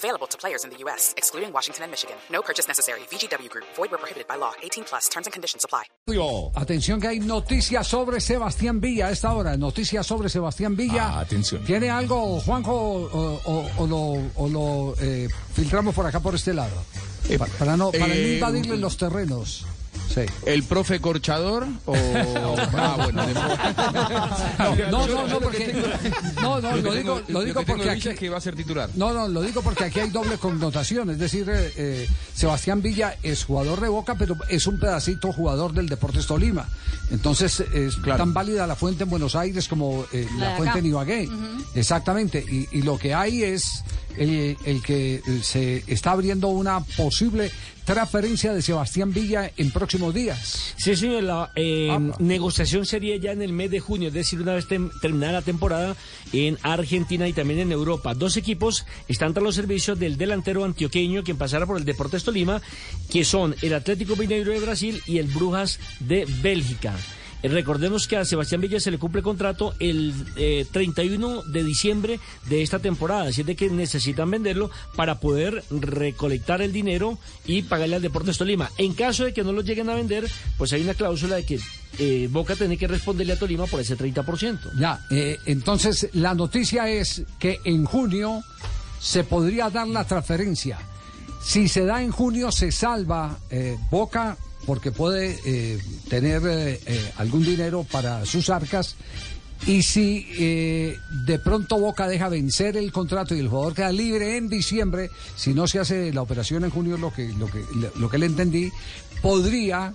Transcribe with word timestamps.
Available 0.00 0.26
to 0.28 0.38
players 0.38 0.64
in 0.64 0.70
the 0.70 0.78
U.S., 0.84 1.12
excluding 1.18 1.52
Washington 1.52 1.84
and 1.84 1.90
Michigan. 1.92 2.16
No 2.32 2.40
purchase 2.40 2.66
necessary. 2.66 3.00
VGW 3.12 3.50
Group. 3.50 3.66
Void 3.76 3.90
where 3.90 3.98
prohibited 4.00 4.26
by 4.26 4.36
law. 4.38 4.52
18 4.62 4.84
plus. 4.88 5.08
Terms 5.10 5.26
and 5.26 5.32
conditions 5.34 5.62
apply. 5.64 5.84
Atención 6.56 7.00
que 7.00 7.08
hay 7.08 7.20
noticias 7.20 7.86
sobre 7.86 8.20
Sebastián 8.20 8.80
Villa 8.80 9.08
a 9.08 9.10
esta 9.10 9.32
hora. 9.34 9.56
Noticias 9.58 10.06
sobre 10.06 10.28
Sebastián 10.30 10.74
Villa. 10.74 11.06
Ah, 11.08 11.20
atención. 11.20 11.62
¿Tiene 11.64 11.90
algo, 11.90 12.40
Juanjo, 12.40 12.72
o, 12.72 13.40
o- 13.44 13.70
o 13.76 13.86
lo, 13.86 14.30
o 14.36 14.48
lo, 14.48 14.94
eh, 15.02 15.28
filtramos 15.54 15.94
por 15.94 16.06
acá, 16.06 16.18
por 16.20 16.34
este 16.34 16.54
lado? 16.54 16.74
Eh, 17.28 17.38
Pa- 17.38 17.46
para 17.58 17.76
no, 17.76 17.92
para 17.92 18.06
no 18.08 18.14
eh, 18.14 18.34
invadirle 18.36 18.76
los 18.78 18.96
terrenos. 18.96 19.66
Sí. 20.12 20.22
¿El 20.44 20.64
profe 20.64 21.00
Corchador 21.00 21.66
o...? 21.86 21.94
ah, 22.76 22.96
bueno. 23.04 23.26
de- 23.26 24.90
No, 24.90 25.06
no, 25.06 25.26
no, 25.28 25.38
porque... 25.40 25.72
No, 26.42 26.60
no, 26.60 26.76
Lo 26.76 26.92
digo, 26.94 27.22
lo 27.28 27.42
digo 27.42 27.62
porque 27.64 27.90
aquí... 27.90 28.08
es 28.08 28.18
que 28.18 28.28
va 28.28 28.38
a 28.38 28.40
ser 28.40 28.56
titular. 28.56 28.90
No, 28.96 29.12
no, 29.12 29.28
lo 29.28 29.40
digo 29.42 29.62
porque 29.62 29.84
aquí 29.84 30.00
hay 30.00 30.10
doble 30.10 30.36
connotación. 30.38 31.10
Es 31.10 31.18
decir, 31.18 31.48
eh, 31.48 31.72
eh, 31.76 32.08
Sebastián 32.34 32.82
Villa 32.82 33.16
es 33.22 33.44
jugador 33.44 33.80
de 33.80 33.88
Boca, 33.88 34.16
pero 34.16 34.36
es 34.48 34.66
un 34.66 34.80
pedacito 34.80 35.32
jugador 35.32 35.72
del 35.72 35.88
Deportes 35.88 36.26
Tolima. 36.26 36.68
Entonces, 37.10 37.60
es 37.60 37.96
Claro. 37.96 38.18
tan 38.18 38.34
válida 38.34 38.66
la 38.66 38.76
fuente 38.76 39.04
en 39.04 39.10
Buenos 39.10 39.36
Aires 39.36 39.68
como 39.68 40.04
eh, 40.12 40.26
la, 40.38 40.56
fuente 40.56 40.80
en 40.80 40.86
Ibagué. 40.86 41.28
Exactamente. 41.74 42.44
Y, 42.48 42.68
y 42.72 42.82
lo 42.82 42.98
que 42.98 43.14
hay 43.14 43.42
es 43.44 43.84
el, 44.16 44.56
el 44.64 44.82
que 44.82 45.16
eh, 45.16 45.22
se 45.42 45.82
está 45.86 46.12
abriendo 46.12 46.48
una 46.48 46.80
posible 46.80 47.50
transferencia 47.84 48.52
de 48.52 48.62
Sebastián 48.62 49.12
Villa 49.12 49.50
en 49.56 49.70
próximos 49.72 50.14
días. 50.14 50.74
Sí, 50.76 50.94
señor, 50.94 51.24
la 51.24 51.50
eh, 51.56 51.90
negociación 52.20 52.86
sería 52.86 53.16
ya 53.16 53.32
en 53.32 53.42
el 53.42 53.52
mes 53.52 53.70
de 53.70 53.80
junio, 53.80 54.08
es 54.08 54.14
decir, 54.14 54.40
una 54.40 54.54
vez 54.54 54.68
tem- 54.68 54.90
terminada 55.00 55.32
la 55.32 55.42
temporada 55.42 55.96
en 56.32 56.56
Argentina 56.62 57.26
y 57.26 57.32
también 57.32 57.58
en 57.60 57.72
Europa. 57.72 58.14
Dos 58.14 58.36
equipos 58.36 58.84
están 59.08 59.32
tras 59.34 59.42
los 59.42 59.56
servicios 59.56 59.98
del 59.98 60.16
delantero 60.16 60.64
antioqueño 60.64 61.24
quien 61.24 61.36
pasará 61.36 61.66
por 61.66 61.78
el 61.78 61.84
Deportes 61.84 62.22
Tolima, 62.22 62.62
que 63.10 63.24
son 63.24 63.56
el 63.62 63.74
Atlético 63.74 64.14
Mineiro 64.14 64.52
de 64.52 64.60
Brasil 64.60 65.02
y 65.06 65.18
el 65.18 65.26
Brujas 65.26 65.80
de 65.98 66.26
Bélgica. 66.42 66.94
Eh, 67.42 67.48
Recordemos 67.48 68.06
que 68.06 68.16
a 68.16 68.24
Sebastián 68.24 68.60
Villa 68.60 68.80
se 68.80 68.90
le 68.90 68.98
cumple 68.98 69.22
contrato 69.22 69.74
el 69.78 70.14
eh, 70.36 70.66
31 70.70 71.42
de 71.44 71.64
diciembre 71.64 72.20
de 72.48 72.62
esta 72.62 72.78
temporada, 72.78 73.28
así 73.28 73.42
es 73.42 73.46
de 73.46 73.56
que 73.56 73.70
necesitan 73.70 74.30
venderlo 74.30 74.70
para 74.96 75.20
poder 75.20 75.64
recolectar 75.70 76.62
el 76.62 76.72
dinero 76.72 77.18
y 77.46 77.62
pagarle 77.62 77.96
al 77.96 78.02
Deportes 78.02 78.38
Tolima. 78.38 78.70
En 78.78 78.94
caso 78.94 79.24
de 79.24 79.32
que 79.32 79.44
no 79.44 79.52
lo 79.52 79.62
lleguen 79.62 79.88
a 79.88 79.94
vender, 79.94 80.30
pues 80.58 80.72
hay 80.72 80.82
una 80.82 80.94
cláusula 80.94 81.36
de 81.36 81.44
que 81.44 81.60
eh, 81.98 82.28
Boca 82.30 82.56
tiene 82.56 82.76
que 82.76 82.86
responderle 82.86 83.34
a 83.34 83.38
Tolima 83.38 83.66
por 83.66 83.80
ese 83.80 83.96
30%. 83.96 84.78
Ya, 84.78 85.00
eh, 85.10 85.38
entonces 85.46 86.08
la 86.14 86.34
noticia 86.34 86.88
es 86.88 87.22
que 87.38 87.60
en 87.64 87.84
junio 87.84 88.42
se 89.00 89.24
podría 89.24 89.70
dar 89.70 89.88
la 89.88 90.04
transferencia. 90.04 90.78
Si 91.42 91.68
se 91.68 91.84
da 91.84 92.02
en 92.02 92.10
junio, 92.10 92.52
se 92.52 92.70
salva 92.70 93.38
eh, 93.50 93.78
Boca 93.90 94.36
porque 94.66 94.92
puede 94.92 95.38
eh, 95.44 95.78
tener 96.08 96.42
eh, 96.46 96.80
eh, 96.86 97.12
algún 97.16 97.44
dinero 97.44 97.84
para 97.90 98.24
sus 98.26 98.50
arcas. 98.50 98.96
Y 99.66 99.82
si 99.82 100.26
eh, 100.38 100.96
de 101.26 101.38
pronto 101.38 101.78
Boca 101.78 102.08
deja 102.08 102.28
vencer 102.28 102.76
el 102.76 102.92
contrato 102.92 103.34
y 103.34 103.40
el 103.40 103.48
jugador 103.48 103.74
queda 103.74 103.92
libre 103.92 104.36
en 104.36 104.48
diciembre, 104.48 105.10
si 105.36 105.52
no 105.52 105.66
se 105.66 105.78
hace 105.78 106.12
la 106.12 106.22
operación 106.22 106.64
en 106.64 106.70
junio, 106.70 106.96
lo 106.96 107.12
que, 107.12 107.28
lo 107.34 107.46
que, 107.46 107.62
lo 107.96 108.08
que 108.08 108.18
le 108.18 108.26
entendí, 108.26 108.72
podría 109.20 109.94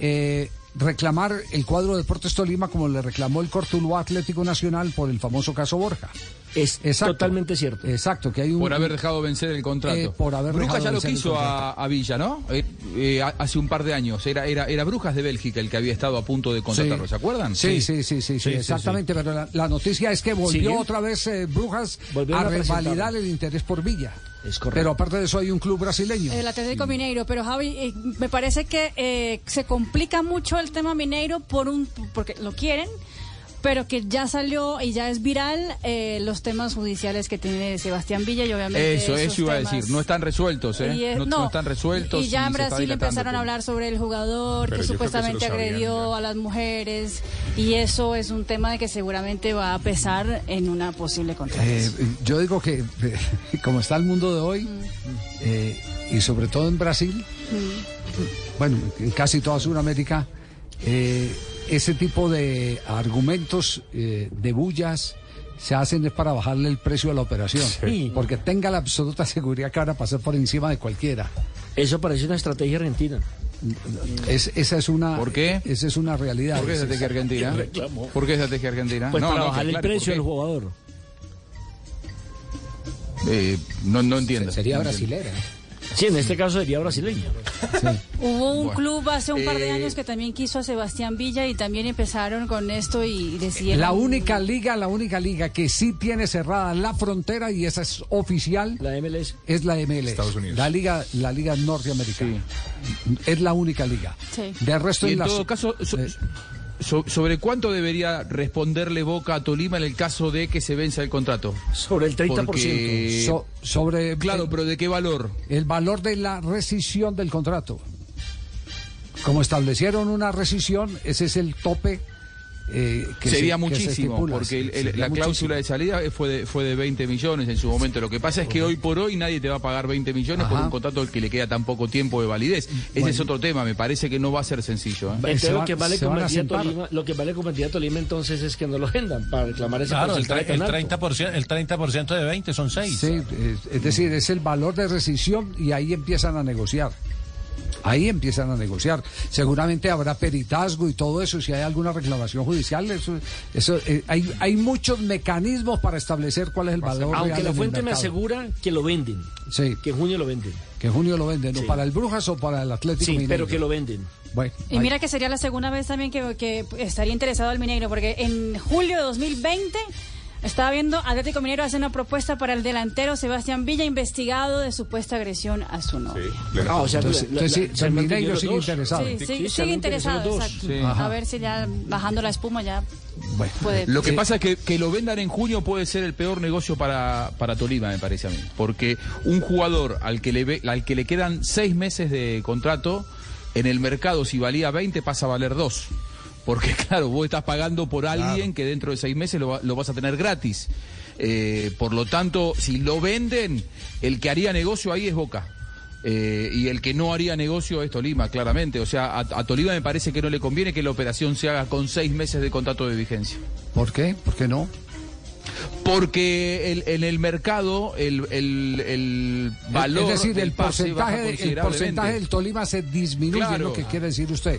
eh, 0.00 0.50
reclamar 0.74 1.42
el 1.52 1.66
cuadro 1.66 1.92
de 1.92 2.02
Deportes 2.02 2.34
Tolima 2.34 2.68
como 2.68 2.88
le 2.88 3.02
reclamó 3.02 3.42
el 3.42 3.50
Cortuluá 3.50 4.00
Atlético 4.00 4.44
Nacional 4.44 4.92
por 4.96 5.10
el 5.10 5.20
famoso 5.20 5.52
caso 5.52 5.76
Borja. 5.76 6.08
Es 6.54 6.80
Exacto. 6.84 7.14
totalmente 7.14 7.56
cierto. 7.56 7.86
Exacto, 7.86 8.32
que 8.32 8.42
hay 8.42 8.52
un... 8.52 8.60
Por 8.60 8.74
haber 8.74 8.92
dejado 8.92 9.22
vencer 9.22 9.50
el 9.50 9.62
contrato. 9.62 9.96
Eh, 9.96 10.10
por 10.10 10.34
haber 10.34 10.52
Brujas 10.52 10.74
dejado 10.74 10.84
ya 11.00 11.08
lo 11.08 11.14
quiso 11.14 11.34
a, 11.38 11.86
Villa, 11.88 12.18
¿no? 12.18 12.42
Eh, 12.50 12.64
eh, 12.96 13.22
a- 13.22 13.34
hace 13.38 13.58
un 13.58 13.68
par 13.68 13.84
de 13.84 13.94
años. 13.94 14.26
Era, 14.26 14.46
era, 14.46 14.66
era 14.66 14.84
Brujas 14.84 15.14
de 15.14 15.22
Bélgica 15.22 15.60
el 15.60 15.70
que 15.70 15.76
había 15.76 15.92
estado 15.92 16.16
a 16.16 16.24
punto 16.24 16.52
de 16.52 16.62
contratarlo, 16.62 17.08
¿se 17.08 17.14
acuerdan? 17.14 17.56
Sí, 17.56 17.80
sí, 17.80 18.02
sí, 18.02 18.20
sí, 18.20 18.38
sí, 18.38 18.50
exactamente. 18.50 19.14
Pero 19.14 19.32
la, 19.32 19.48
la 19.52 19.68
noticia 19.68 20.12
es 20.12 20.22
que 20.22 20.34
volvió 20.34 20.70
¿Sigue? 20.70 20.76
otra 20.76 21.00
vez 21.00 21.26
eh, 21.26 21.46
Brujas 21.46 21.98
Volvieron 22.12 22.44
a 22.44 22.46
a 22.46 22.50
revalidar 22.50 23.16
el 23.16 23.26
interés 23.26 23.62
por 23.62 23.82
Villa. 23.82 24.12
Es 24.44 24.58
correcto. 24.58 24.74
Pero 24.80 24.90
aparte 24.90 25.18
de 25.18 25.24
eso 25.26 25.38
hay 25.38 25.50
un 25.52 25.60
club 25.60 25.78
brasileño. 25.78 26.32
El 26.32 26.48
Atlético 26.48 26.84
Mineiro, 26.86 27.24
pero 27.24 27.44
Javi, 27.44 27.68
eh, 27.78 27.92
me 28.18 28.28
parece 28.28 28.64
que 28.64 28.92
eh, 28.96 29.40
se 29.46 29.64
complica 29.64 30.22
mucho 30.22 30.58
el 30.58 30.72
tema 30.72 30.94
Mineiro 30.96 31.38
por 31.40 31.68
un 31.68 31.86
porque 32.12 32.34
lo 32.42 32.50
quieren, 32.52 32.88
pero 33.62 33.86
que 33.86 34.04
ya 34.06 34.26
salió 34.26 34.80
y 34.80 34.92
ya 34.92 35.08
es 35.08 35.22
viral 35.22 35.76
eh, 35.84 36.18
los 36.22 36.42
temas 36.42 36.74
judiciales 36.74 37.28
que 37.28 37.38
tiene 37.38 37.78
Sebastián 37.78 38.24
Villa 38.24 38.44
y 38.44 38.52
obviamente 38.52 38.94
Eso, 38.96 39.16
eso 39.16 39.42
iba 39.42 39.52
a 39.54 39.58
decir. 39.60 39.84
No 39.88 40.00
están 40.00 40.20
resueltos, 40.20 40.80
¿eh? 40.80 40.94
Y, 40.94 41.04
eh, 41.04 41.16
no, 41.16 41.24
no 41.26 41.46
están 41.46 41.64
resueltos. 41.64 42.24
Y 42.24 42.28
ya 42.28 42.46
en 42.46 42.52
Brasil 42.52 42.90
empezaron 42.90 43.34
a 43.36 43.40
hablar 43.40 43.62
sobre 43.62 43.88
el 43.88 43.98
jugador 43.98 44.68
Pero 44.68 44.82
que 44.82 44.86
supuestamente 44.88 45.46
sabían 45.46 45.52
agredió 45.68 46.10
ya. 46.10 46.16
a 46.18 46.20
las 46.20 46.36
mujeres 46.36 47.22
y 47.56 47.74
eso 47.74 48.14
es 48.16 48.30
un 48.30 48.44
tema 48.44 48.70
de 48.72 48.78
que 48.78 48.88
seguramente 48.88 49.52
va 49.54 49.74
a 49.74 49.78
pesar 49.78 50.42
en 50.48 50.68
una 50.68 50.92
posible 50.92 51.32
Eh, 51.32 51.36
contratación. 51.36 52.16
yo 52.24 52.38
digo 52.40 52.60
que 52.60 52.80
eh, 53.02 53.16
como 53.62 53.80
está 53.80 53.96
el 53.96 54.02
mundo 54.04 54.34
de 54.34 54.40
hoy, 54.40 54.68
eh, 55.40 55.80
y 56.10 56.20
sobre 56.20 56.48
todo 56.48 56.68
en 56.68 56.78
Brasil, 56.78 57.24
bueno, 58.58 58.76
en 58.98 59.10
casi 59.10 59.40
toda 59.40 59.58
Sudamérica, 59.60 60.26
eh, 60.84 61.32
ese 61.68 61.94
tipo 61.94 62.28
de 62.30 62.80
argumentos, 62.86 63.82
eh, 63.92 64.28
de 64.30 64.52
bullas, 64.52 65.16
se 65.58 65.74
hacen 65.74 66.04
es 66.04 66.12
para 66.12 66.32
bajarle 66.32 66.68
el 66.68 66.78
precio 66.78 67.10
a 67.10 67.14
la 67.14 67.20
operación. 67.20 67.64
Sí. 67.64 68.10
Porque 68.12 68.36
tenga 68.36 68.70
la 68.70 68.78
absoluta 68.78 69.24
seguridad 69.24 69.70
que 69.70 69.78
van 69.78 69.90
a 69.90 69.94
pasar 69.94 70.20
por 70.20 70.34
encima 70.34 70.68
de 70.70 70.76
cualquiera. 70.78 71.30
Eso 71.76 72.00
parece 72.00 72.26
una 72.26 72.34
estrategia 72.36 72.78
argentina. 72.78 73.20
Es, 74.26 74.50
esa 74.56 74.76
es 74.76 74.88
una, 74.88 75.16
¿Por 75.16 75.32
qué? 75.32 75.62
Esa 75.64 75.86
es 75.86 75.96
una 75.96 76.16
realidad. 76.16 76.56
¿Por 76.58 76.66
qué 76.66 76.72
estrategia 76.72 77.06
argentina? 77.06 77.56
¿Por 78.12 78.26
qué 78.26 78.32
estrategia 78.32 78.68
argentina? 78.70 79.10
Pues 79.12 79.22
No, 79.22 79.28
para 79.28 79.40
no, 79.40 79.46
bajar 79.46 79.62
que 79.62 79.68
el 79.68 79.72
claro, 79.74 79.88
precio 79.88 80.04
¿por 80.04 80.14
del 80.14 80.22
qué? 80.22 80.28
jugador. 80.28 80.72
Eh, 83.28 83.58
no, 83.84 84.02
no 84.02 84.18
entiendo. 84.18 84.50
Sería 84.50 84.78
No 84.78 84.90
entiendo. 84.90 85.30
Sí, 85.94 86.06
en 86.06 86.16
este 86.16 86.36
caso 86.36 86.58
sería 86.58 86.78
brasileño. 86.78 87.22
Hubo 88.20 88.52
un 88.52 88.66
Bueno, 88.66 88.72
club 88.74 89.10
hace 89.10 89.32
un 89.32 89.44
par 89.44 89.56
de 89.56 89.68
eh, 89.68 89.72
años 89.72 89.94
que 89.94 90.04
también 90.04 90.32
quiso 90.32 90.58
a 90.58 90.62
Sebastián 90.62 91.16
Villa 91.16 91.46
y 91.46 91.54
también 91.54 91.86
empezaron 91.86 92.46
con 92.46 92.70
esto 92.70 93.04
y 93.04 93.38
decían... 93.38 93.78
La 93.80 93.92
única 93.92 94.38
liga, 94.38 94.76
la 94.76 94.88
única 94.88 95.20
liga 95.20 95.50
que 95.50 95.68
sí 95.68 95.92
tiene 95.92 96.26
cerrada 96.26 96.74
la 96.74 96.94
frontera 96.94 97.50
y 97.50 97.66
esa 97.66 97.82
es 97.82 98.02
oficial 98.08 98.76
La 98.80 98.90
MLS. 99.00 99.36
es 99.46 99.64
la 99.64 99.76
MLS. 99.76 100.08
Estados 100.08 100.36
Unidos. 100.36 100.58
La 100.58 100.68
liga, 100.70 101.04
la 101.14 101.32
liga 101.32 101.56
norteamericana. 101.56 102.42
Es 103.26 103.40
la 103.40 103.52
única 103.52 103.86
liga. 103.86 104.16
Sí. 104.32 104.52
De 104.60 104.78
resto 104.78 105.06
Y 105.06 105.10
en 105.10 105.12
en 105.14 105.18
las- 105.20 105.28
todo 105.28 105.46
caso, 105.46 105.74
so- 105.84 105.98
eh, 105.98 106.08
so- 106.82 107.04
¿sobre 107.06 107.38
cuánto 107.38 107.72
debería 107.72 108.22
responderle 108.24 109.02
Boca 109.02 109.34
a 109.36 109.44
Tolima 109.44 109.76
en 109.76 109.84
el 109.84 109.94
caso 109.94 110.30
de 110.30 110.48
que 110.48 110.60
se 110.60 110.74
venza 110.74 111.02
el 111.02 111.08
contrato? 111.10 111.54
Sobre 111.72 112.06
el 112.06 112.16
30%. 112.16 112.46
Porque- 112.46 113.24
so- 113.26 113.46
sobre 113.62 114.16
Claro, 114.18 114.44
el, 114.44 114.48
pero 114.50 114.64
¿de 114.64 114.76
qué 114.76 114.88
valor? 114.88 115.30
el 115.48 115.64
valor 115.64 116.02
de 116.02 116.16
la 116.16 116.40
rescisión 116.40 117.16
del 117.16 117.30
contrato. 117.30 117.80
Como 119.24 119.40
establecieron 119.42 120.08
una 120.08 120.32
rescisión, 120.32 120.98
ese 121.04 121.26
es 121.26 121.36
el 121.36 121.54
tope. 121.54 122.00
Eh, 122.68 123.06
que 123.20 123.28
Sería 123.30 123.56
se- 123.56 123.68
que 123.68 123.74
se 123.76 123.82
muchísimo, 123.84 124.26
porque 124.26 124.60
el- 124.60 124.66
el- 124.70 124.84
Sería 124.86 125.08
la 125.08 125.14
cláusula 125.14 125.26
muchísimo. 125.26 125.54
de 125.54 125.62
salida 125.64 126.10
fue 126.10 126.28
de, 126.28 126.46
fue 126.46 126.64
de 126.64 126.74
20 126.74 127.06
millones 127.06 127.48
en 127.48 127.56
su 127.56 127.68
momento. 127.68 128.00
Lo 128.00 128.08
que 128.08 128.20
pasa 128.20 128.42
es 128.42 128.48
que 128.48 128.62
hoy 128.62 128.76
por 128.76 128.98
hoy 128.98 129.16
nadie 129.16 129.40
te 129.40 129.48
va 129.48 129.56
a 129.56 129.58
pagar 129.58 129.86
20 129.86 130.12
millones 130.14 130.46
por 130.46 130.56
Ajá. 130.56 130.64
un 130.66 130.70
contrato 130.70 131.00
al 131.00 131.10
que 131.10 131.20
le 131.20 131.28
queda 131.28 131.46
tan 131.46 131.64
poco 131.64 131.88
tiempo 131.88 132.20
de 132.22 132.28
validez. 132.28 132.68
Ese 132.94 133.10
es 133.10 133.20
otro 133.20 133.38
tema, 133.40 133.64
me 133.64 133.74
parece 133.74 134.08
que 134.08 134.18
no 134.18 134.32
va 134.32 134.40
a 134.40 134.44
ser 134.44 134.62
sencillo. 134.62 135.10
¿eh? 135.10 135.16
Entonces, 135.16 135.40
se 135.42 135.50
lo 135.50 135.58
van- 135.58 135.66
que 135.66 135.74
vale. 135.74 135.98
Tolima, 135.98 136.88
lo 136.90 137.04
que 137.04 137.12
vale 137.12 137.34
convertir 137.34 137.66
a 137.66 137.68
Tolima 137.68 137.98
entonces 137.98 138.42
es 138.42 138.56
que 138.56 138.66
no 138.66 138.78
lo 138.78 138.88
vendan 138.90 139.28
para 139.30 139.46
reclamar 139.46 139.82
ese 139.82 139.90
Claro, 139.90 140.14
el, 140.16 140.22
el 140.22 140.26
tan 140.28 140.38
alto. 140.62 140.96
30%, 140.96 141.34
el 141.34 141.46
30% 141.46 142.14
de 142.14 142.24
20 142.24 142.54
son 142.54 142.70
6. 142.70 142.96
Sí, 142.98 143.06
es, 143.12 143.74
es 143.74 143.82
decir, 143.82 144.12
es 144.12 144.30
el 144.30 144.40
valor 144.40 144.74
de 144.74 144.88
rescisión 144.88 145.54
y 145.58 145.72
ahí 145.72 145.92
empiezan 145.92 146.36
a 146.36 146.42
negociar. 146.42 146.92
Ahí 147.84 148.08
empiezan 148.08 148.48
a 148.50 148.56
negociar. 148.56 149.02
Seguramente 149.28 149.90
habrá 149.90 150.14
peritazgo 150.14 150.88
y 150.88 150.92
todo 150.94 151.20
eso. 151.20 151.40
Si 151.40 151.52
hay 151.52 151.62
alguna 151.62 151.90
reclamación 151.92 152.44
judicial, 152.44 152.88
eso, 152.92 153.18
eso 153.54 153.76
eh, 153.86 154.04
hay, 154.06 154.32
hay 154.38 154.54
muchos 154.56 155.00
mecanismos 155.00 155.80
para 155.80 155.96
establecer 155.98 156.52
cuál 156.52 156.68
es 156.68 156.74
el 156.74 156.80
valor 156.80 157.16
Aunque 157.16 157.42
la 157.42 157.52
fuente 157.52 157.82
me 157.82 157.90
asegura 157.90 158.46
que 158.62 158.70
lo 158.70 158.84
venden, 158.84 159.20
Sí, 159.50 159.74
que 159.82 159.90
en 159.90 159.96
junio 159.96 160.16
lo 160.16 160.26
venden. 160.26 160.52
que 160.78 160.86
en 160.86 160.92
junio 160.92 161.16
lo 161.16 161.26
venden, 161.26 161.54
¿no? 161.54 161.60
Sí. 161.62 161.66
¿Para 161.66 161.82
el 161.82 161.90
Brujas 161.90 162.28
o 162.28 162.36
para 162.36 162.62
el 162.62 162.70
Atlético 162.70 163.04
Sí, 163.04 163.12
Mineiro? 163.12 163.28
pero 163.28 163.46
que 163.48 163.58
lo 163.58 163.66
venden. 163.68 164.06
Bueno, 164.32 164.52
Y 164.70 164.74
ahí- 164.76 164.80
mira 164.80 164.98
que 165.00 165.08
sería 165.08 165.28
la 165.28 165.36
segunda 165.36 165.68
vez 165.70 165.88
también 165.88 166.10
que, 166.12 166.36
que 166.36 166.64
estaría 166.78 167.12
interesado 167.12 167.50
el 167.50 167.58
Mineiro, 167.58 167.88
porque 167.88 168.14
en 168.18 168.58
julio 168.60 168.96
de 168.96 169.02
2020 169.02 169.76
estaba 170.42 170.70
viendo 170.70 170.98
Atlético 170.98 171.40
Mineiro 171.40 171.62
hace 171.64 171.76
una 171.76 171.90
propuesta 171.90 172.36
para 172.38 172.52
el 172.52 172.62
delantero 172.62 173.16
Sebastián 173.16 173.64
Villa, 173.64 173.84
investigado 173.84 174.58
de 174.60 174.72
supuesta 174.72 175.16
agresión 175.16 175.62
a 175.70 175.80
su 175.82 176.00
novia. 176.00 176.24
Ah, 176.68 176.76
o 176.76 176.88
sea, 176.88 177.00
Entonces- 177.00 177.22
la- 177.24 177.28
la- 177.28 177.40
entonces 177.46 177.70
sí, 177.70 177.76
se 177.76 177.86
han 177.86 177.94
Mineiro 177.94 178.36
sigue 178.36 178.54
interesado. 178.54 179.06
Sí, 179.06 179.16
Sí, 179.18 179.26
sí, 179.26 179.48
sigue 179.48 179.72
interesado 179.72 180.34
exacto. 180.36 180.66
Sí. 180.66 180.80
A 180.82 181.08
ver 181.08 181.26
si 181.26 181.38
ya 181.38 181.66
bajando 181.86 182.22
la 182.22 182.28
espuma 182.30 182.62
ya 182.62 182.82
bueno. 183.36 183.52
puede. 183.62 183.86
Lo 183.86 184.02
que 184.02 184.10
Sí. 184.10 184.16
pasa 184.16 184.34
es 184.36 184.40
que, 184.40 184.56
que 184.56 184.78
lo 184.78 184.90
vendan 184.90 185.18
en 185.18 185.28
junio 185.28 185.62
puede 185.62 185.86
ser 185.86 186.02
el 186.04 186.14
peor 186.14 186.40
negocio 186.40 186.76
para, 186.76 187.30
para 187.38 187.54
Tolima, 187.56 187.88
me 187.88 187.98
parece 187.98 188.26
a 188.26 188.30
mí. 188.30 188.38
Porque 188.56 188.98
un 189.24 189.40
jugador 189.40 189.98
al 190.02 190.20
que, 190.20 190.32
le 190.32 190.44
ve, 190.44 190.60
al 190.66 190.84
que 190.84 190.94
le 190.96 191.04
quedan 191.04 191.44
seis 191.44 191.74
meses 191.74 192.10
de 192.10 192.40
contrato, 192.44 193.04
en 193.54 193.66
el 193.66 193.80
mercado 193.80 194.24
si 194.24 194.38
valía 194.38 194.70
20 194.70 195.02
pasa 195.02 195.26
a 195.26 195.28
valer 195.28 195.54
2. 195.54 195.84
Porque 196.44 196.72
claro, 196.88 197.08
vos 197.08 197.24
estás 197.24 197.44
pagando 197.44 197.88
por 197.88 198.06
alguien 198.06 198.54
que 198.54 198.64
dentro 198.64 198.90
de 198.90 198.96
seis 198.96 199.16
meses 199.16 199.40
lo, 199.40 199.60
lo 199.62 199.76
vas 199.76 199.88
a 199.88 199.94
tener 199.94 200.16
gratis. 200.16 200.68
Eh, 201.18 201.70
por 201.78 201.92
lo 201.92 202.06
tanto, 202.06 202.54
si 202.58 202.78
lo 202.78 203.00
venden, 203.00 203.62
el 204.00 204.18
que 204.20 204.30
haría 204.30 204.52
negocio 204.52 204.92
ahí 204.92 205.08
es 205.08 205.14
Boca. 205.14 205.46
Eh, 206.04 206.50
y 206.52 206.66
el 206.66 206.80
que 206.80 206.94
no 206.94 207.14
haría 207.14 207.36
negocio 207.36 207.82
es 207.82 207.90
Tolima, 207.90 208.28
claramente. 208.28 208.80
O 208.80 208.86
sea, 208.86 209.18
a, 209.18 209.20
a 209.20 209.44
Tolima 209.44 209.72
me 209.72 209.82
parece 209.82 210.12
que 210.12 210.20
no 210.20 210.30
le 210.30 210.40
conviene 210.40 210.72
que 210.72 210.82
la 210.82 210.90
operación 210.90 211.36
se 211.36 211.48
haga 211.48 211.66
con 211.66 211.86
seis 211.86 212.10
meses 212.10 212.40
de 212.40 212.50
contrato 212.50 212.88
de 212.88 212.96
vigencia. 212.96 213.38
¿Por 213.72 213.92
qué? 213.92 214.16
¿Por 214.24 214.34
qué 214.34 214.48
no? 214.48 214.68
Porque 215.92 216.72
el- 216.72 216.84
en 216.86 217.04
el 217.04 217.18
mercado 217.18 217.94
el, 217.98 218.26
el- 218.30 218.80
el 218.86 219.52
valor 219.70 220.04
es 220.10 220.22
decir, 220.22 220.38
el 220.38 220.52
porcentaje, 220.52 221.42
el 221.50 221.56
porcentaje 221.58 222.12
del 222.14 222.28
Tolima 222.28 222.64
se 222.64 222.82
disminuye, 222.82 223.42
es 223.42 223.48
Claro. 223.48 223.64
lo 223.68 223.72
que 223.74 223.84
quiere 223.84 224.06
decir 224.06 224.30
usted. 224.32 224.58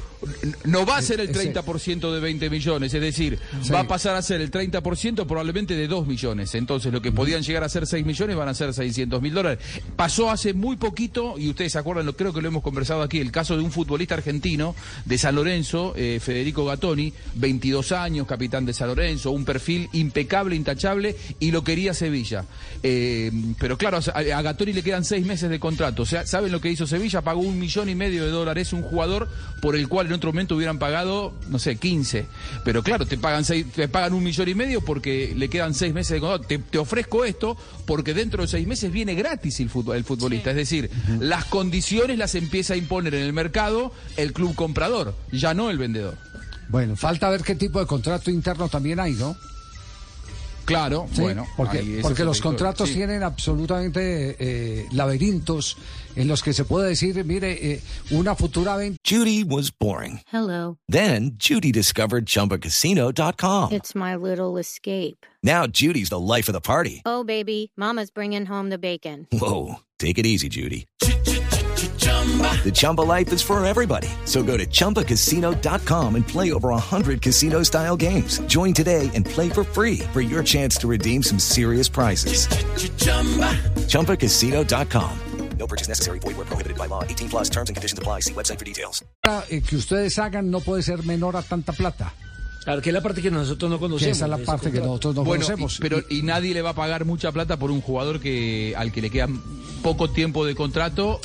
No 0.65 0.85
va 0.85 0.97
a 0.97 1.01
ser 1.01 1.19
el 1.21 1.29
Ese- 1.29 1.39
30% 1.53 2.13
de 2.13 2.19
20 2.19 2.49
millones, 2.49 2.93
es 2.93 3.01
decir, 3.01 3.39
Sí. 3.63 3.71
va 3.71 3.81
a 3.81 3.87
pasar 3.87 4.15
a 4.15 4.21
ser 4.21 4.41
el 4.41 4.51
30% 4.51 5.25
probablemente 5.25 5.75
de 5.75 5.87
2 5.87 6.05
millones. 6.05 6.53
Entonces, 6.55 6.93
lo 6.93 7.01
que 7.01 7.11
podían 7.11 7.41
llegar 7.41 7.63
a 7.63 7.69
ser 7.69 7.87
6 7.87 8.05
millones 8.05 8.35
van 8.35 8.49
a 8.49 8.53
ser 8.53 8.73
600 8.73 9.21
mil 9.21 9.33
dólares. 9.33 9.59
Pasó 9.95 10.29
hace 10.29 10.53
muy 10.53 10.75
poquito, 10.75 11.35
y 11.39 11.49
ustedes 11.49 11.71
se 11.71 11.79
acuerdan, 11.79 12.05
lo, 12.05 12.15
creo 12.15 12.31
que 12.33 12.41
lo 12.41 12.47
hemos 12.47 12.61
conversado 12.63 13.01
aquí, 13.01 13.19
el 13.19 13.31
caso 13.31 13.57
de 13.57 13.63
un 13.63 13.71
futbolista 13.71 14.13
argentino 14.15 14.75
de 15.05 15.17
San 15.17 15.35
Lorenzo, 15.35 15.93
eh, 15.97 16.19
Federico 16.21 16.65
Gattoni, 16.65 17.11
22 17.35 17.91
años, 17.91 18.27
capitán 18.27 18.65
de 18.65 18.73
San 18.73 18.87
Lorenzo, 18.89 19.31
un 19.31 19.45
perfil 19.45 19.89
impecable, 19.93 20.55
intachable, 20.55 21.15
y 21.39 21.51
lo 21.51 21.63
quería 21.63 21.93
Sevilla. 21.93 22.45
Eh, 22.81 23.31
pero 23.59 23.77
claro, 23.77 23.99
a, 24.13 24.41
Gattoni 24.41 24.73
le 24.73 24.83
quedan 24.83 25.05
6 25.05 25.25
meses 25.25 25.49
de 25.49 25.59
contrato. 25.59 26.03
O 26.03 26.05
sea, 26.05 26.25
¿saben 26.25 26.51
lo 26.51 26.61
que 26.61 26.69
hizo 26.69 26.87
Sevilla? 26.87 27.21
Pagó 27.21 27.41
un 27.41 27.59
millón 27.59 27.89
y 27.89 27.95
medio 27.95 28.25
de 28.25 28.31
dólares 28.31 28.73
un 28.73 28.81
jugador 28.81 29.29
por 29.61 29.75
el 29.75 29.87
cual 29.87 30.07
en 30.07 30.13
otro 30.13 30.31
momento 30.31 30.55
hubieran 30.55 30.79
pagado, 30.79 31.33
no 31.49 31.59
sé, 31.59 31.75
15. 31.77 32.25
Pero 32.63 32.83
claro, 32.83 33.05
te 33.05 33.17
pagan, 33.17 33.45
seis, 33.45 33.65
te 33.73 33.87
pagan 33.87 34.13
un 34.13 34.23
millón 34.23 34.49
y 34.49 34.55
medio 34.55 34.81
porque 34.81 35.33
le 35.35 35.49
quedan 35.49 35.73
6 35.73 35.93
meses 35.93 36.15
de 36.15 36.19
contrato. 36.19 36.47
Te, 36.47 36.57
te 36.59 36.77
ofrezco 36.77 37.25
esto 37.25 37.57
porque 37.85 38.13
dentro 38.13 38.43
de 38.43 38.47
6 38.47 38.67
meses 38.67 38.91
viene 38.91 39.15
gratis 39.15 39.59
el, 39.59 39.69
futbol, 39.69 39.95
el 39.95 40.03
futbolista. 40.03 40.49
Es 40.51 40.55
decir, 40.55 40.89
las 41.19 41.45
condiciones 41.45 42.17
las 42.17 42.35
empieza 42.35 42.73
a 42.73 42.77
imponer 42.77 43.15
en 43.15 43.23
el 43.23 43.33
mercado 43.33 43.91
el 44.17 44.33
club 44.33 44.55
comprador, 44.55 45.15
ya 45.31 45.53
no 45.53 45.69
el 45.69 45.77
vendedor. 45.77 46.17
Bueno, 46.69 46.95
falta 46.95 47.29
ver 47.29 47.41
qué 47.41 47.55
tipo 47.55 47.79
de 47.79 47.85
contrato 47.85 48.31
interno 48.31 48.69
también 48.69 48.99
hay, 48.99 49.13
¿no? 49.13 49.35
Claro, 50.65 51.07
Sí, 51.11 51.21
bueno. 51.21 51.45
porque, 51.57 51.99
porque 52.01 52.23
los 52.23 52.39
contratos 52.41 52.89
sí. 52.89 52.95
tienen 52.95 53.21
absolutamente 53.23 54.35
eh, 54.39 54.87
laberintos 54.91 55.77
en 56.15 56.27
los 56.27 56.41
que 56.43 56.53
se 56.53 56.63
puede 56.63 56.89
decir, 56.89 57.23
mire, 57.25 57.73
eh, 57.73 57.81
una 58.11 58.35
futura 58.35 58.75
venta 58.75 58.97
Judy 59.03 59.43
was 59.43 59.71
boring. 59.77 60.21
Hello. 60.31 60.77
Then 60.87 61.37
Judy 61.37 61.71
discovered 61.71 62.25
ChumbaCasino.com. 62.25 63.71
It's 63.73 63.93
my 63.95 64.15
little 64.15 64.57
escape. 64.59 65.25
Now 65.41 65.65
Judy's 65.67 66.09
the 66.09 66.19
life 66.19 66.47
of 66.47 66.53
the 66.53 66.61
party. 66.61 67.01
Oh, 67.05 67.23
baby, 67.23 67.71
Mama's 67.75 68.11
bringing 68.11 68.45
home 68.45 68.69
the 68.69 68.77
bacon. 68.77 69.27
Whoa, 69.31 69.79
take 69.99 70.17
it 70.17 70.25
easy, 70.25 70.47
Judy. 70.49 70.85
The 72.07 72.71
Chumba 72.73 73.01
life 73.01 73.31
is 73.31 73.41
for 73.41 73.63
everybody. 73.65 74.09
So 74.25 74.43
go 74.43 74.57
to 74.57 74.65
ChumbaCasino.com 74.65 76.15
and 76.15 76.27
play 76.27 76.51
over 76.51 76.69
100 76.69 77.21
casino 77.21 77.63
style 77.63 77.95
games. 77.97 78.39
Join 78.47 78.73
today 78.73 79.09
and 79.13 79.25
play 79.25 79.49
for 79.49 79.63
free 79.63 79.99
for 80.11 80.21
your 80.21 80.43
chance 80.43 80.75
to 80.77 80.87
redeem 80.87 81.21
some 81.23 81.39
serious 81.39 81.87
prizes. 81.89 82.47
ChumbaCasino.com. 83.87 85.11
No 85.57 85.67
purchase 85.67 85.87
necessary. 85.87 86.19
Void 86.19 86.35
where 86.35 86.45
prohibited 86.45 86.77
by 86.77 86.87
law. 86.87 87.03
18 87.05 87.29
plus 87.29 87.49
terms 87.49 87.69
and 87.69 87.75
conditions 87.77 87.97
apply. 87.99 88.19
See 88.21 88.33
website 88.33 88.59
for 88.59 88.65
details. 88.65 89.01
eh, 89.49 89.61
que 89.61 89.77
ustedes 89.77 90.17
hagan 90.19 90.49
no 90.51 90.59
puede 90.59 90.81
ser 90.83 91.03
menor 91.05 91.37
a 91.37 91.41
tanta 91.41 91.71
plata. 91.73 92.11
Claro, 92.65 92.81
que 92.81 92.89
es 92.89 92.93
la 92.93 93.01
parte 93.01 93.21
que 93.21 93.29
nosotros 93.31 93.69
no 93.69 93.77
Que 93.77 93.81
conocemos. 93.81 94.17
esa 94.17 94.25
es 94.25 94.29
la 94.29 94.37
parte 94.39 94.71
que 94.71 94.79
nosotros 94.79 95.15
no 95.15 95.23
Bueno, 95.23 95.45
conocemos. 95.45 95.77
y- 95.77 95.81
pero 95.81 96.01
y 96.09 96.21
nadie 96.23 96.53
le 96.53 96.61
va 96.61 96.71
a 96.71 96.73
pagar 96.75 97.05
mucha 97.05 97.31
plata 97.31 97.57
por 97.57 97.71
un 97.71 97.81
jugador 97.81 98.19
que 98.19 98.73
al 98.77 98.91
que 98.91 99.01
le 99.01 99.09
queda 99.09 99.27
poco 99.83 100.09
tiempo 100.09 100.45
de 100.45 100.55
contrato 100.55 101.19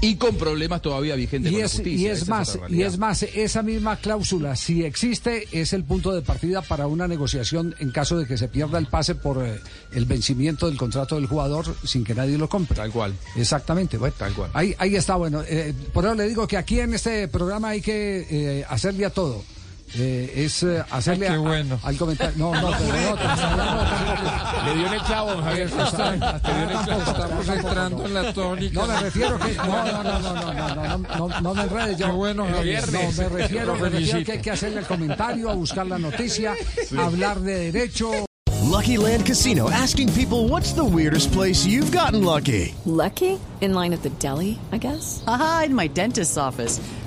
y 0.00 0.16
con 0.16 0.36
problemas 0.36 0.82
todavía 0.82 1.14
vigentes 1.14 1.50
Y 1.50 1.54
con 1.54 1.60
la 1.60 1.66
es, 1.66 1.72
justicia. 1.72 2.08
y 2.08 2.10
es 2.12 2.22
es 2.22 2.28
más, 2.28 2.58
y 2.68 2.82
es 2.82 2.98
más, 2.98 3.22
esa 3.22 3.62
misma 3.62 3.96
cláusula, 3.96 4.54
si 4.56 4.84
existe, 4.84 5.48
es 5.52 5.72
el 5.72 5.84
punto 5.84 6.12
de 6.12 6.22
partida 6.22 6.62
para 6.62 6.86
una 6.86 7.08
negociación 7.08 7.74
en 7.78 7.90
caso 7.90 8.18
de 8.18 8.26
que 8.26 8.36
se 8.36 8.48
pierda 8.48 8.78
el 8.78 8.86
pase 8.86 9.14
por 9.14 9.44
eh, 9.46 9.60
el 9.92 10.04
vencimiento 10.04 10.66
del 10.68 10.76
contrato 10.76 11.16
del 11.16 11.26
jugador 11.26 11.74
sin 11.84 12.04
que 12.04 12.14
nadie 12.14 12.36
lo 12.38 12.48
compre. 12.48 12.76
Tal 12.76 12.90
cual. 12.92 13.14
Exactamente, 13.36 13.96
bueno, 13.96 14.14
Tal 14.18 14.32
cual. 14.34 14.50
Ahí, 14.54 14.74
ahí 14.78 14.96
está, 14.96 15.16
bueno. 15.16 15.42
eh, 15.48 15.72
por 15.92 16.04
eso 16.04 16.14
le 16.14 16.28
digo 16.28 16.46
que 16.46 16.56
aquí 16.56 16.80
en 16.80 16.94
este 16.94 17.28
programa 17.28 17.70
hay 17.70 17.80
que 17.80 18.26
eh, 18.30 18.64
hacerle 18.68 19.06
a 19.06 19.10
todo 19.10 19.42
es 19.94 20.64
hacerle 20.90 21.36
bueno. 21.38 21.78
a, 21.82 21.88
al 21.88 21.96
comentario. 21.96 22.36
No, 22.36 22.54
no, 22.60 22.70
pero 22.78 23.16
no, 23.16 23.56
no, 23.56 24.64
Le 24.64 24.74
dio 24.74 24.86
en 24.86 24.92
el 24.92 25.00
clavo. 25.02 25.50
Estamos 25.50 27.48
entrando 27.48 28.06
en 28.06 28.14
la 28.14 28.32
tónica. 28.32 28.80
No, 28.80 28.86
me 28.86 29.00
refiero 29.00 29.38
que. 29.38 29.54
No, 29.54 29.64
no, 29.66 30.02
no, 30.02 30.18
no, 30.20 30.20
no, 30.20 30.74
no, 30.74 31.28
no, 31.28 31.40
no, 31.40 31.54
me 31.54 31.62
enredes. 31.62 31.98
Yo, 31.98 32.12
bueno, 32.12 32.46
Javier. 32.46 32.92
No, 32.92 33.12
me 33.12 33.28
refiero, 33.28 33.76
me 33.76 33.88
refiero 33.88 34.24
que 34.24 34.32
hay 34.32 34.40
que 34.40 34.50
hacerle 34.50 34.80
el 34.80 34.86
comentario, 34.86 35.50
a 35.50 35.54
buscar 35.54 35.86
la 35.86 35.98
noticia, 35.98 36.54
sí. 36.88 36.96
hablar 36.98 37.40
de 37.40 37.70
derecho. 37.72 38.26
Lucky 38.62 38.98
Land 38.98 39.24
Casino 39.26 39.70
asking 39.70 40.12
people 40.12 40.48
what's 40.48 40.72
the 40.72 40.84
weirdest 40.84 41.32
place 41.32 41.64
you've 41.64 41.92
gotten 41.92 42.24
lucky. 42.24 42.74
Lucky? 42.84 43.38
In 43.60 43.72
line 43.72 43.94
at 43.94 44.02
the 44.02 44.10
deli, 44.18 44.58
I 44.72 44.78
guess. 44.78 45.22
Aha, 45.26 45.62
in 45.66 45.74
my 45.74 45.86
dentist's 45.86 46.36
office. 46.36 46.80